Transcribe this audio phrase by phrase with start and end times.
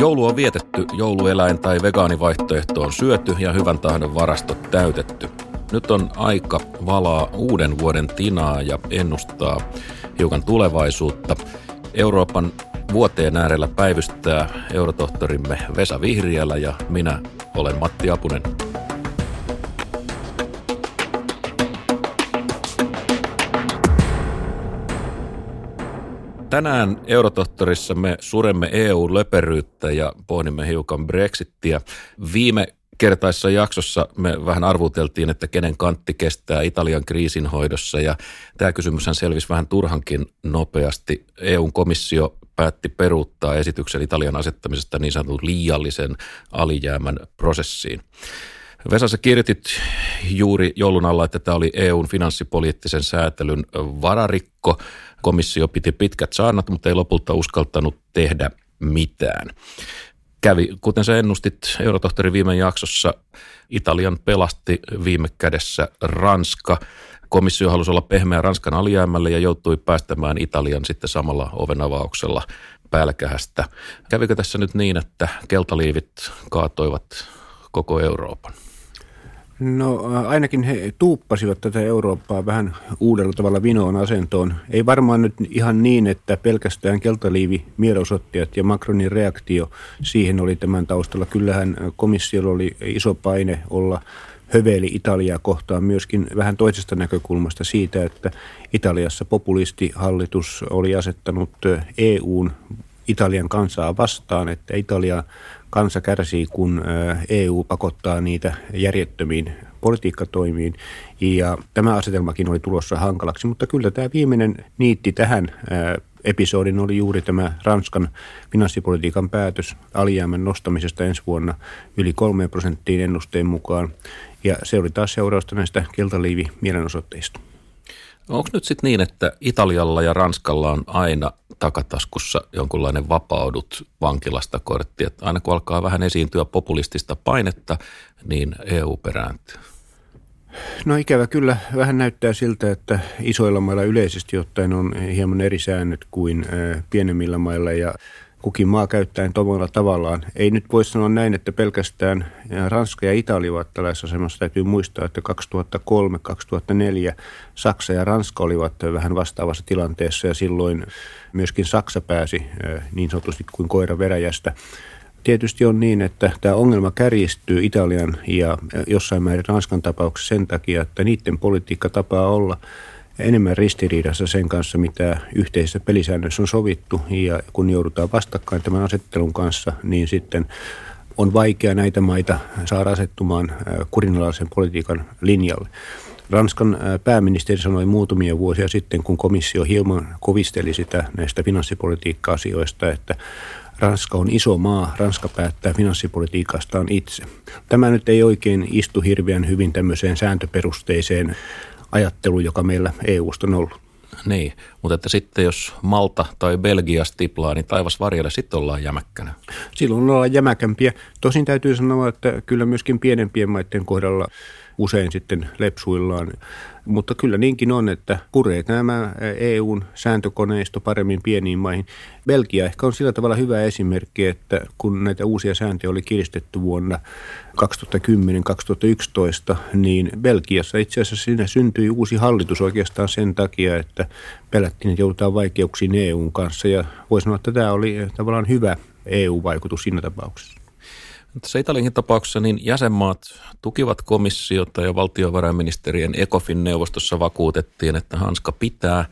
[0.00, 5.28] Joulu on vietetty, joulueläin tai vegaanivaihtoehto on syöty ja hyvän tahdon varastot täytetty.
[5.72, 9.60] Nyt on aika valaa uuden vuoden tinaa ja ennustaa
[10.18, 11.36] hiukan tulevaisuutta.
[11.94, 12.52] Euroopan
[12.92, 17.20] vuoteen äärellä päivystää eurotohtorimme Vesa Vihriälä ja minä
[17.56, 18.42] olen Matti Apunen.
[26.50, 31.80] Tänään Eurotohtorissa me suremme EU-löperyyttä ja pohdimme hiukan Brexittiä.
[32.32, 32.66] Viime
[32.98, 38.16] kertaissa jaksossa me vähän arvuteltiin, että kenen kantti kestää Italian kriisinhoidossa ja
[38.58, 41.26] tämä kysymyshän selvisi vähän turhankin nopeasti.
[41.40, 46.16] EUn komissio päätti peruuttaa esityksen Italian asettamisesta niin sanotun liiallisen
[46.52, 48.00] alijäämän prosessiin.
[48.90, 49.64] Vesa, sä kirjoitit
[50.30, 54.78] juuri joulun alla, että tämä oli EUn finanssipoliittisen säätelyn vararikko.
[55.22, 59.50] Komissio piti pitkät saarnat, mutta ei lopulta uskaltanut tehdä mitään.
[60.40, 63.14] Kävi, kuten sä ennustit Eurotohtori viime jaksossa,
[63.70, 66.78] Italian pelasti viime kädessä Ranska.
[67.28, 72.42] Komissio halusi olla pehmeä Ranskan alijäämälle ja joutui päästämään Italian sitten samalla ovenavauksella
[72.90, 73.64] pälkähästä.
[74.10, 76.10] Kävikö tässä nyt niin, että keltaliivit
[76.50, 77.04] kaatoivat
[77.70, 78.52] koko Euroopan?
[79.60, 84.54] No ainakin he tuuppasivat tätä Eurooppaa vähän uudella tavalla vinoon asentoon.
[84.70, 89.70] Ei varmaan nyt ihan niin, että pelkästään keltaliivi mielenosoittajat ja Macronin reaktio
[90.02, 91.26] siihen oli tämän taustalla.
[91.26, 94.02] Kyllähän komissiolla oli iso paine olla
[94.54, 98.30] höveli Italiaa kohtaan myöskin vähän toisesta näkökulmasta siitä, että
[98.72, 101.50] Italiassa populistihallitus oli asettanut
[101.98, 102.50] EUn
[103.10, 105.24] Italian kansaa vastaan, että Italia
[105.70, 106.82] kansa kärsii, kun
[107.28, 110.74] EU pakottaa niitä järjettömiin politiikkatoimiin.
[111.20, 115.46] Ja tämä asetelmakin oli tulossa hankalaksi, mutta kyllä tämä viimeinen niitti tähän
[116.24, 118.08] episodin oli juuri tämä Ranskan
[118.50, 121.54] finanssipolitiikan päätös alijäämän nostamisesta ensi vuonna
[121.96, 123.88] yli kolme prosenttiin ennusteen mukaan.
[124.44, 127.40] Ja se oli taas seurausta näistä keltaliivi-mielenosoitteista.
[128.30, 135.04] Onko nyt sitten niin, että Italialla ja Ranskalla on aina takataskussa jonkunlainen vapaudut vankilasta kortti,
[135.04, 137.78] että aina kun alkaa vähän esiintyä populistista painetta,
[138.24, 139.56] niin EU perääntyy?
[140.84, 141.56] No ikävä kyllä.
[141.76, 146.46] Vähän näyttää siltä, että isoilla mailla yleisesti ottaen on hieman eri säännöt kuin
[146.90, 147.72] pienemmillä mailla.
[147.72, 147.94] Ja
[148.42, 150.24] kukin maa käyttäen tomalla tavallaan.
[150.36, 152.32] Ei nyt voi sanoa näin, että pelkästään
[152.68, 154.38] Ranska ja Italia ovat tällaisessa asemassa.
[154.38, 155.20] Täytyy muistaa, että
[157.10, 157.14] 2003-2004
[157.54, 160.86] Saksa ja Ranska olivat vähän vastaavassa tilanteessa ja silloin
[161.32, 162.46] myöskin Saksa pääsi
[162.92, 164.52] niin sanotusti kuin koira veräjästä.
[165.24, 170.82] Tietysti on niin, että tämä ongelma kärjistyy Italian ja jossain määrin Ranskan tapauksessa sen takia,
[170.82, 172.56] että niiden politiikka tapaa olla–
[173.20, 177.00] enemmän ristiriidassa sen kanssa, mitä yhteisessä pelisäännössä on sovittu.
[177.10, 180.46] Ja kun joudutaan vastakkain tämän asettelun kanssa, niin sitten
[181.16, 183.52] on vaikea näitä maita saada asettumaan
[183.90, 185.68] kurinalaisen politiikan linjalle.
[186.30, 193.14] Ranskan pääministeri sanoi muutamia vuosia sitten, kun komissio hieman kovisteli sitä näistä finanssipolitiikka-asioista, että
[193.78, 197.22] Ranska on iso maa, Ranska päättää finanssipolitiikastaan itse.
[197.68, 201.36] Tämä nyt ei oikein istu hirveän hyvin tämmöiseen sääntöperusteiseen
[201.92, 203.80] ajattelu, joka meillä EUsta on ollut.
[204.26, 204.52] Niin,
[204.82, 209.34] mutta että sitten jos Malta tai Belgia stiplaa, niin taivas varjelle sitten ollaan jämäkkänä.
[209.74, 210.92] Silloin ollaan jämäkämpiä.
[211.20, 214.26] Tosin täytyy sanoa, että kyllä myöskin pienempien maiden kohdalla
[214.80, 216.32] usein sitten lepsuillaan.
[216.84, 221.86] Mutta kyllä niinkin on, että puree nämä EUn sääntökoneisto paremmin pieniin maihin.
[222.26, 226.98] Belgia ehkä on sillä tavalla hyvä esimerkki, että kun näitä uusia sääntöjä oli kiristetty vuonna
[229.52, 234.06] 2010-2011, niin Belgiassa itse asiassa siinä syntyi uusi hallitus oikeastaan sen takia, että
[234.50, 236.68] pelättiin, että joudutaan vaikeuksiin EUn kanssa.
[236.68, 238.76] Ja voi sanoa, että tämä oli tavallaan hyvä
[239.06, 240.59] EU-vaikutus siinä tapauksessa.
[241.40, 243.22] Tässä Italiankin tapauksessa niin jäsenmaat
[243.62, 249.04] tukivat komissiota ja valtiovarainministerien ECOFIN-neuvostossa vakuutettiin, että hanska pitää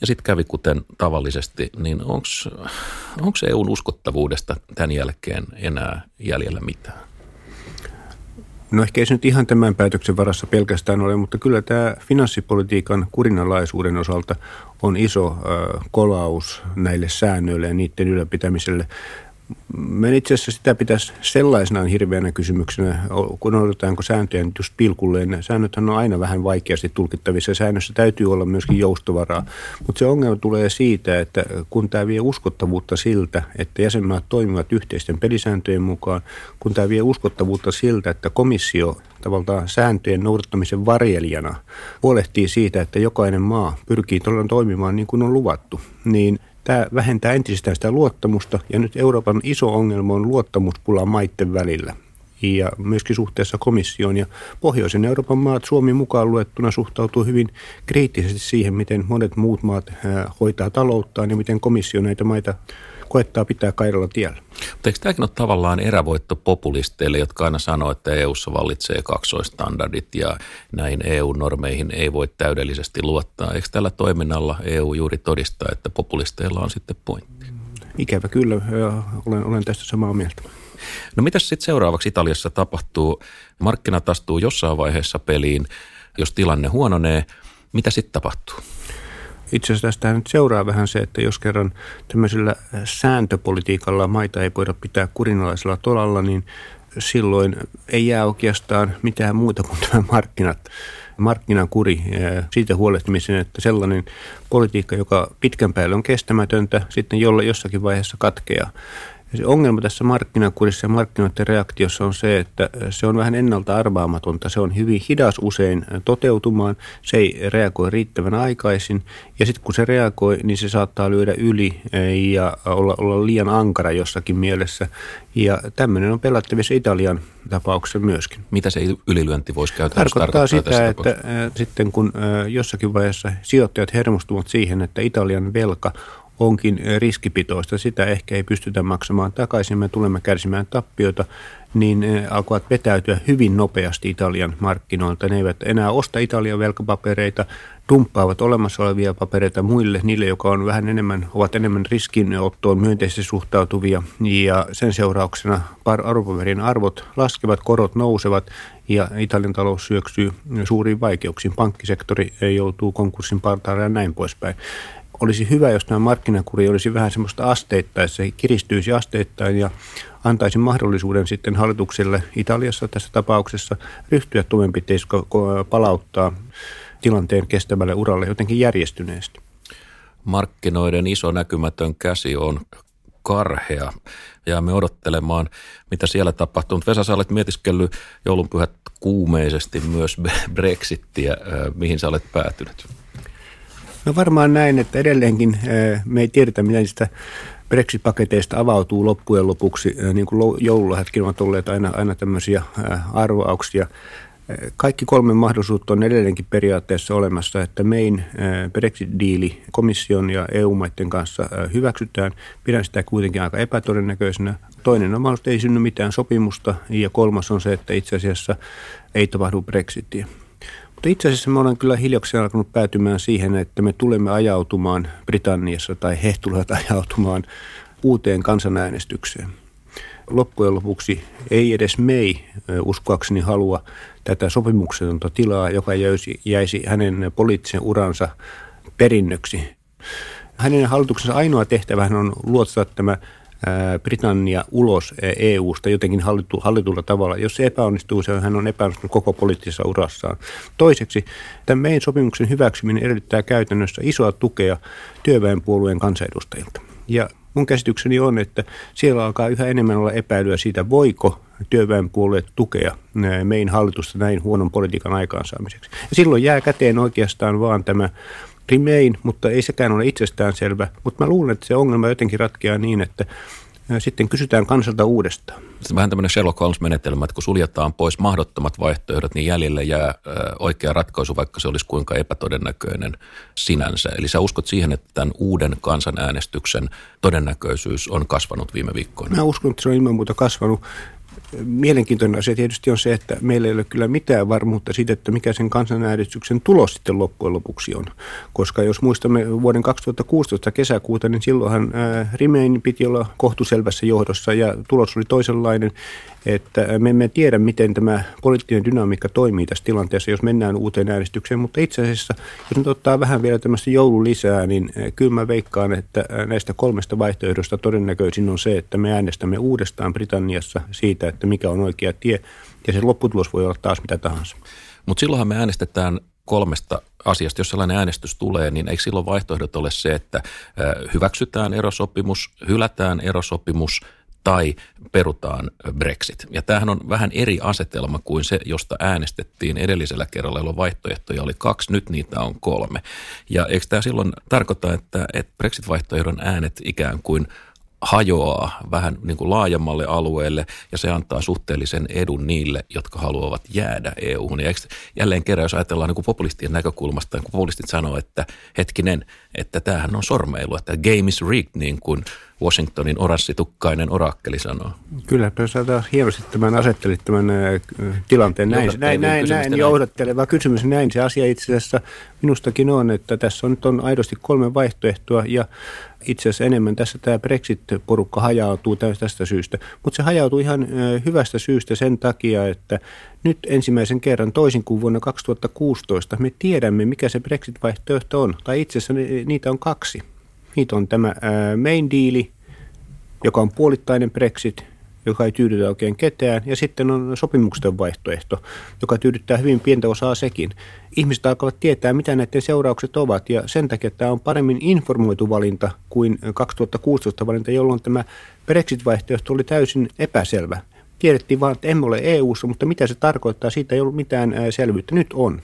[0.00, 6.98] ja sitten kävi kuten tavallisesti, niin onko EUn uskottavuudesta tämän jälkeen enää jäljellä mitään?
[8.70, 13.06] No ehkä ei se nyt ihan tämän päätöksen varassa pelkästään ole, mutta kyllä tämä finanssipolitiikan
[13.12, 14.36] kurinalaisuuden osalta
[14.82, 15.36] on iso
[15.90, 18.88] kolaus näille säännöille ja niiden ylläpitämiselle.
[19.76, 23.00] Mä itse asiassa sitä pitäisi sellaisenaan hirveänä kysymyksenä,
[23.40, 25.42] kun odotetaanko sääntöjä nyt just pilkulleen.
[25.42, 29.46] Säännöthän on aina vähän vaikeasti tulkittavissa säännössä täytyy olla myöskin joustovaraa.
[29.86, 35.18] Mutta se ongelma tulee siitä, että kun tämä vie uskottavuutta siltä, että jäsenmaat toimivat yhteisten
[35.18, 36.20] pelisääntöjen mukaan,
[36.60, 41.54] kun tämä vie uskottavuutta siltä, että komissio tavallaan sääntöjen noudattamisen varjelijana
[42.02, 47.32] huolehtii siitä, että jokainen maa pyrkii todella toimimaan niin kuin on luvattu, niin Tämä vähentää
[47.32, 51.96] entisestään sitä luottamusta ja nyt Euroopan iso ongelma on luottamuspula maiden välillä
[52.42, 54.16] ja myöskin suhteessa komissioon.
[54.16, 54.26] Ja
[54.60, 57.48] pohjoisen Euroopan maat, Suomi mukaan luettuna, suhtautuu hyvin
[57.86, 59.92] kriittisesti siihen, miten monet muut maat
[60.40, 62.54] hoitaa talouttaan ja miten komissio näitä maita
[63.08, 64.42] koettaa pitää kairalla tiellä.
[64.72, 70.36] Mutta eikö tämäkin ole tavallaan erävoitto populisteille, jotka aina sanoo, että EU:ssa vallitsee kaksoistandardit ja
[70.72, 73.52] näihin EU-normeihin ei voi täydellisesti luottaa.
[73.52, 77.46] Eikö tällä toiminnalla EU juuri todistaa, että populisteilla on sitten pointti?
[77.98, 78.54] Ikävä kyllä,
[79.26, 80.42] olen, olen tästä samaa mieltä.
[81.16, 83.22] No mitä sitten seuraavaksi Italiassa tapahtuu?
[83.58, 85.66] Markkinat astuu jossain vaiheessa peliin.
[86.18, 87.24] Jos tilanne huononee,
[87.72, 88.56] mitä sitten tapahtuu?
[89.52, 91.72] Itse asiassa tästä nyt seuraa vähän se, että jos kerran
[92.08, 92.54] tämmöisellä
[92.84, 96.44] sääntöpolitiikalla maita ei voida pitää kurinalaisella tolalla, niin
[96.98, 97.56] silloin
[97.88, 100.58] ei jää oikeastaan mitään muuta kuin tämä markkinat,
[101.16, 102.02] markkinakuri
[102.52, 104.04] siitä huolehtimisen, että sellainen
[104.50, 108.70] politiikka, joka pitkän päälle on kestämätöntä, sitten jolla jossakin vaiheessa katkeaa.
[109.32, 113.76] Ja se ongelma tässä markkinakurissa ja markkinoiden reaktiossa on se, että se on vähän ennalta
[113.76, 114.48] arvaamatonta.
[114.48, 119.02] Se on hyvin hidas usein toteutumaan, se ei reagoi riittävän aikaisin
[119.38, 121.80] ja sitten kun se reagoi, niin se saattaa lyödä yli
[122.32, 124.88] ja olla, olla liian ankara jossakin mielessä.
[125.34, 127.20] Ja tämmöinen on pelattavissa Italian
[127.50, 128.40] tapauksessa myöskin.
[128.50, 130.46] Mitä se ylilyönti voisi käytännössä tarkoittaa?
[130.46, 135.92] sitä, että äh, sitten kun äh, jossakin vaiheessa sijoittajat hermostuvat siihen, että Italian velka
[136.38, 141.24] onkin riskipitoista, sitä ehkä ei pystytä maksamaan takaisin, me tulemme kärsimään tappioita,
[141.74, 145.28] niin alkoivat vetäytyä hyvin nopeasti Italian markkinoilta.
[145.28, 147.44] Ne eivät enää osta Italian velkapapereita,
[147.88, 154.02] dumppaavat olemassa olevia papereita muille, niille, jotka on vähän enemmän, ovat enemmän riskinottoon myönteisesti suhtautuvia.
[154.20, 158.46] Ja sen seurauksena arvopaperin arvot laskevat, korot nousevat
[158.88, 160.32] ja Italian talous syöksyy
[160.64, 161.54] suuriin vaikeuksiin.
[161.56, 164.54] Pankkisektori joutuu konkurssin partaalle ja näin poispäin
[165.20, 169.70] olisi hyvä, jos tämä markkinakuri olisi vähän semmoista asteittain, se kiristyisi asteittain ja
[170.24, 173.76] antaisi mahdollisuuden sitten hallitukselle Italiassa tässä tapauksessa
[174.10, 175.08] ryhtyä toimenpiteisiin,
[175.70, 176.32] palauttaa
[177.00, 179.40] tilanteen kestävälle uralle jotenkin järjestyneesti.
[180.24, 182.60] Markkinoiden iso näkymätön käsi on
[183.22, 183.92] karhea.
[184.46, 185.48] Jäämme odottelemaan,
[185.90, 186.82] mitä siellä tapahtuu.
[186.86, 188.70] Vesa, sä olet mietiskellyt joulunpyhät
[189.00, 190.16] kuumeisesti myös
[190.52, 191.36] Brexittiä.
[191.74, 192.86] Mihin sä olet päätynyt?
[194.06, 195.58] No varmaan näin, että edelleenkin
[196.04, 197.08] me ei tiedetä, miten niistä
[197.68, 199.96] Brexit-paketeista avautuu loppujen lopuksi.
[200.14, 202.62] Niin kuin joululahjatkin ovat olleet aina, aina tämmöisiä
[203.14, 203.86] arvoauksia.
[204.76, 208.24] Kaikki kolme mahdollisuutta on edelleenkin periaatteessa olemassa, että main
[208.72, 212.32] Brexit-diili komission ja EU-maiden kanssa hyväksytään.
[212.64, 214.54] Pidän sitä kuitenkin aika epätodennäköisenä.
[214.82, 218.56] Toinen on mahdollista, että ei synny mitään sopimusta ja kolmas on se, että itse asiassa
[219.14, 220.26] ei tapahdu Brexitia.
[221.06, 225.94] Mutta itse asiassa me olen kyllä hiljaksi alkanut päätymään siihen, että me tulemme ajautumaan Britanniassa
[225.94, 227.42] tai he tulevat ajautumaan
[228.02, 229.48] uuteen kansanäänestykseen.
[230.30, 232.44] Loppujen lopuksi ei edes mei
[232.84, 233.82] uskoakseni halua
[234.24, 238.28] tätä sopimuksetonta tilaa, joka jäisi, jäisi hänen poliittisen uransa
[238.96, 239.76] perinnöksi.
[240.56, 243.18] Hänen hallituksensa ainoa tehtävä on luottaa tämä
[244.02, 247.36] Britannia ulos EU-sta jotenkin hallitu, hallitulla tavalla.
[247.36, 250.36] Jos se epäonnistuu, se hän on epäonnistunut koko poliittisessa urassaan.
[250.76, 251.24] Toiseksi,
[251.66, 254.76] tämän meidän sopimuksen hyväksyminen edellyttää käytännössä isoa tukea
[255.22, 256.80] työväenpuolueen kansanedustajilta.
[257.08, 262.96] Ja mun käsitykseni on, että siellä alkaa yhä enemmän olla epäilyä siitä, voiko työväenpuolueet tukea
[263.44, 265.90] meidän hallitusta näin huonon politiikan aikaansaamiseksi.
[265.92, 268.08] Ja silloin jää käteen oikeastaan vaan tämä
[268.70, 270.88] Remain, mutta ei sekään ole itsestäänselvä.
[271.04, 273.24] Mutta mä luulen, että se ongelma jotenkin ratkeaa niin, että
[273.98, 275.62] sitten kysytään kansalta uudestaan.
[275.62, 280.14] Sitten vähän tämmöinen Sherlock Holmes-menetelmä, että kun suljetaan pois mahdottomat vaihtoehdot, niin jäljelle jää
[280.58, 283.12] oikea ratkaisu, vaikka se olisi kuinka epätodennäköinen
[283.54, 284.08] sinänsä.
[284.18, 286.88] Eli sä uskot siihen, että tämän uuden kansanäänestyksen
[287.20, 289.36] todennäköisyys on kasvanut viime viikkoina?
[289.36, 290.80] Mä uskon, että se on ilman muuta kasvanut
[291.64, 295.52] mielenkiintoinen asia tietysti on se, että meillä ei ole kyllä mitään varmuutta siitä, että mikä
[295.52, 298.04] sen kansanäänestyksen tulos sitten loppujen lopuksi on.
[298.52, 301.92] Koska jos muistamme vuoden 2016 kesäkuuta, niin silloinhan
[302.34, 305.92] Remain piti olla kohtuselvässä johdossa ja tulos oli toisenlainen
[306.46, 311.60] että me emme tiedä, miten tämä poliittinen dynamiikka toimii tässä tilanteessa, jos mennään uuteen äänestykseen,
[311.60, 312.34] mutta itse asiassa,
[312.70, 316.74] jos nyt ottaa vähän vielä tämmöistä joululisää, niin eh, kyllä mä veikkaan, että eh, näistä
[316.76, 322.12] kolmesta vaihtoehdosta todennäköisin on se, että me äänestämme uudestaan Britanniassa siitä, että mikä on oikea
[322.12, 322.40] tie,
[322.86, 324.56] ja se lopputulos voi olla taas mitä tahansa.
[325.06, 327.60] Mutta silloinhan me äänestetään kolmesta asiasta.
[327.60, 333.20] Jos sellainen äänestys tulee, niin eikö silloin vaihtoehdot ole se, että eh, hyväksytään erosopimus, hylätään
[333.20, 334.00] erosopimus
[334.46, 334.74] tai
[335.12, 336.46] perutaan Brexit.
[336.50, 341.52] Ja tämähän on vähän eri asetelma kuin se, josta äänestettiin edellisellä kerralla, jolloin vaihtoehtoja oli
[341.58, 343.02] kaksi, nyt niitä on kolme.
[343.50, 347.46] Ja eikö tämä silloin tarkoita, että, että Brexit-vaihtoehdon äänet ikään kuin
[348.02, 354.12] hajoaa vähän niin kuin laajemmalle alueelle ja se antaa suhteellisen edun niille, jotka haluavat jäädä
[354.16, 354.60] EU-hun.
[354.60, 354.72] Ja
[355.16, 358.46] jälleen kerran, jos ajatellaan niin kuin populistien näkökulmasta, kun populistit sanoo, että
[358.78, 362.24] hetkinen, että tämähän on sormeilu, että game is rigged, niin kuin
[362.62, 364.90] Washingtonin oranssitukkainen orakkeli sanoo.
[365.26, 367.46] Kyllä, sä hienosti tämän asettelit tämän
[368.28, 370.84] tilanteen näin, näin, näin, näin johdatteleva kysymys.
[370.84, 372.00] Näin se asia itse asiassa
[372.42, 375.64] minustakin on, että tässä on nyt on aidosti kolme vaihtoehtoa ja
[376.26, 379.78] itse asiassa enemmän tässä tämä Brexit-porukka hajautuu tästä syystä.
[380.02, 380.86] Mutta se hajautuu ihan
[381.24, 382.98] hyvästä syystä sen takia, että
[383.42, 388.54] nyt ensimmäisen kerran toisin kuin vuonna 2016 me tiedämme, mikä se Brexit-vaihtoehto on.
[388.64, 390.22] Tai itse asiassa niitä on kaksi.
[390.76, 391.34] Niitä on tämä
[391.82, 392.50] main deali,
[393.44, 394.84] joka on puolittainen Brexit,
[395.26, 398.62] joka ei tyydytä oikein ketään, ja sitten on sopimuksen vaihtoehto,
[399.02, 400.70] joka tyydyttää hyvin pientä osaa sekin.
[401.16, 405.90] Ihmiset alkavat tietää, mitä näiden seuraukset ovat, ja sen takia tämä on paremmin informoitu valinta
[406.10, 408.24] kuin 2016 valinta, jolloin tämä
[408.66, 410.80] Brexit-vaihtoehto oli täysin epäselvä.
[411.18, 415.14] Tiedettiin vain, että emme ole EU-ssa, mutta mitä se tarkoittaa, siitä ei ollut mitään selvyyttä.
[415.14, 415.62] Nyt on.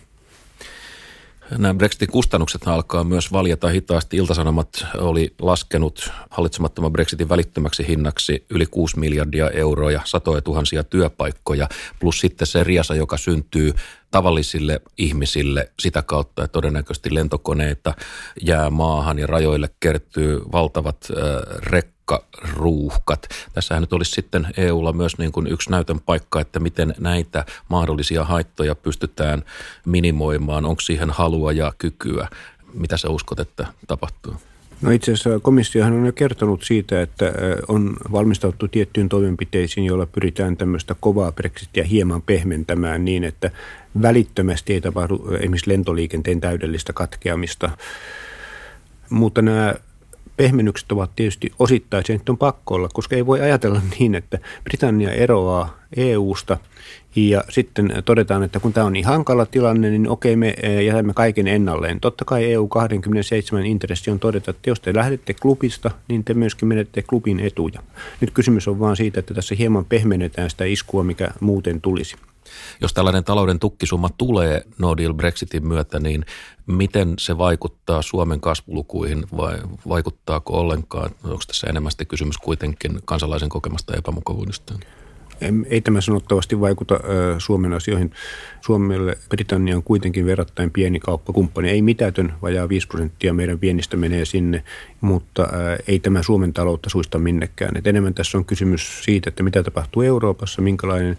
[1.58, 4.16] Nämä Brexitin kustannukset alkaa myös valjata hitaasti.
[4.16, 11.68] Iltasanomat oli laskenut hallitsemattoman Brexitin välittömäksi hinnaksi yli 6 miljardia euroa ja satoja tuhansia työpaikkoja,
[12.00, 13.74] plus sitten se riasa, joka syntyy
[14.12, 17.94] tavallisille ihmisille sitä kautta, että todennäköisesti lentokoneita
[18.42, 21.08] jää maahan ja rajoille kertyy valtavat
[21.56, 21.88] rek
[22.54, 23.28] ruuhkat.
[23.52, 28.24] Tässähän nyt olisi sitten EUlla myös niin kuin yksi näytön paikka, että miten näitä mahdollisia
[28.24, 29.42] haittoja pystytään
[29.84, 30.64] minimoimaan.
[30.64, 32.28] Onko siihen halua ja kykyä?
[32.74, 34.34] Mitä sä uskot, että tapahtuu?
[34.80, 37.32] No itse asiassa komissiohan on jo kertonut siitä, että
[37.68, 43.50] on valmistauttu tiettyyn toimenpiteisiin, joilla pyritään tämmöistä kovaa Brexitia hieman pehmentämään niin, että
[44.02, 47.70] välittömästi ei tapahdu esimerkiksi lentoliikenteen täydellistä katkeamista.
[49.10, 49.74] Mutta nämä
[50.36, 55.10] pehmennykset ovat tietysti osittain, se on pakko olla, koska ei voi ajatella niin, että Britannia
[55.10, 56.58] eroaa EU-sta
[57.16, 61.12] ja sitten todetaan, että kun tämä on niin hankala tilanne, niin okei, me eh, jätämme
[61.14, 62.00] kaiken ennalleen.
[62.00, 67.02] Totta kai EU-27 intressi on todeta, että jos te lähdette klubista, niin te myöskin menette
[67.02, 67.82] klubin etuja.
[68.20, 72.16] Nyt kysymys on vaan siitä, että tässä hieman pehmennetään sitä iskua, mikä muuten tulisi.
[72.80, 76.24] Jos tällainen talouden tukkisumma tulee no deal Brexitin myötä, niin
[76.66, 79.58] miten se vaikuttaa Suomen kasvulukuihin vai
[79.88, 81.10] vaikuttaako ollenkaan?
[81.24, 84.74] Onko tässä enemmän kysymys kuitenkin kansalaisen kokemasta epämukavuudesta?
[85.66, 87.00] Ei tämä sanottavasti vaikuta
[87.38, 88.12] Suomen asioihin.
[88.60, 91.70] Suomelle Britannia on kuitenkin verrattain pieni kauppakumppani.
[91.70, 94.64] Ei mitätön, vajaa 5 prosenttia meidän viennistä menee sinne,
[95.00, 95.48] mutta
[95.86, 97.76] ei tämä Suomen taloutta suista minnekään.
[97.76, 101.18] Et enemmän tässä on kysymys siitä, että mitä tapahtuu Euroopassa, minkälainen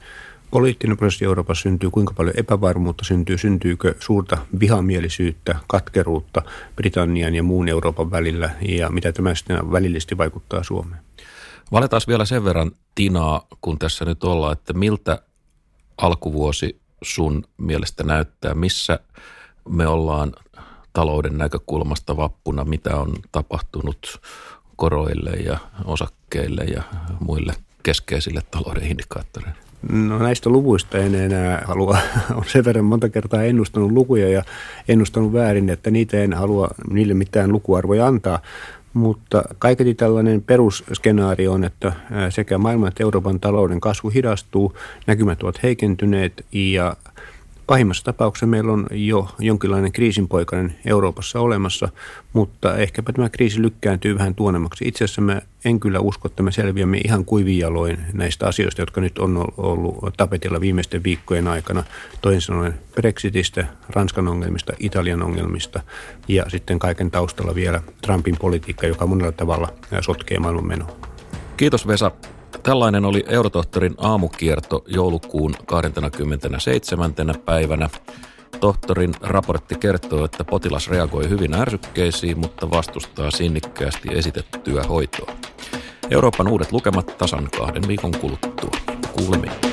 [0.53, 6.41] poliittinen prosessi Euroopassa syntyy, kuinka paljon epävarmuutta syntyy, syntyykö suurta vihamielisyyttä, katkeruutta
[6.75, 11.01] Britannian ja muun Euroopan välillä ja mitä tämä sitten välillisesti vaikuttaa Suomeen.
[11.71, 15.21] Valetaan vielä sen verran Tinaa, kun tässä nyt ollaan, että miltä
[15.97, 18.99] alkuvuosi sun mielestä näyttää, missä
[19.69, 20.33] me ollaan
[20.93, 24.21] talouden näkökulmasta vappuna, mitä on tapahtunut
[24.75, 26.83] koroille ja osakkeille ja
[27.19, 29.72] muille keskeisille talouden indikaattoreille?
[29.91, 31.97] No näistä luvuista en enää halua,
[32.35, 34.43] on sen verran monta kertaa ennustanut lukuja ja
[34.87, 38.39] ennustanut väärin, että niitä en halua niille mitään lukuarvoja antaa.
[38.93, 41.93] Mutta kaiketi tällainen perusskenaario on, että
[42.29, 44.73] sekä maailman että Euroopan talouden kasvu hidastuu,
[45.07, 46.95] näkymät ovat heikentyneet ja
[47.67, 51.89] Pahimmassa tapauksessa meillä on jo jonkinlainen kriisinpoikainen Euroopassa olemassa,
[52.33, 54.87] mutta ehkäpä tämä kriisi lykkääntyy vähän tuonemmaksi.
[54.87, 59.19] Itse asiassa mä en kyllä usko, että me selviämme ihan kuivijaloin näistä asioista, jotka nyt
[59.19, 61.83] on ollut tapetilla viimeisten viikkojen aikana.
[62.21, 65.81] Toisin sanoen Brexitistä, Ranskan ongelmista, Italian ongelmista
[66.27, 70.95] ja sitten kaiken taustalla vielä Trumpin politiikka, joka monella tavalla sotkee maailman menoa.
[71.57, 72.11] Kiitos Vesa.
[72.63, 77.13] Tällainen oli Eurotohtorin aamukierto joulukuun 27.
[77.45, 77.89] päivänä.
[78.59, 85.31] Tohtorin raportti kertoo, että potilas reagoi hyvin ärsykkeisiin, mutta vastustaa sinnikkäästi esitettyä hoitoa.
[86.09, 88.71] Euroopan uudet lukemat tasan kahden viikon kuluttua.
[89.13, 89.72] Kuulemiin.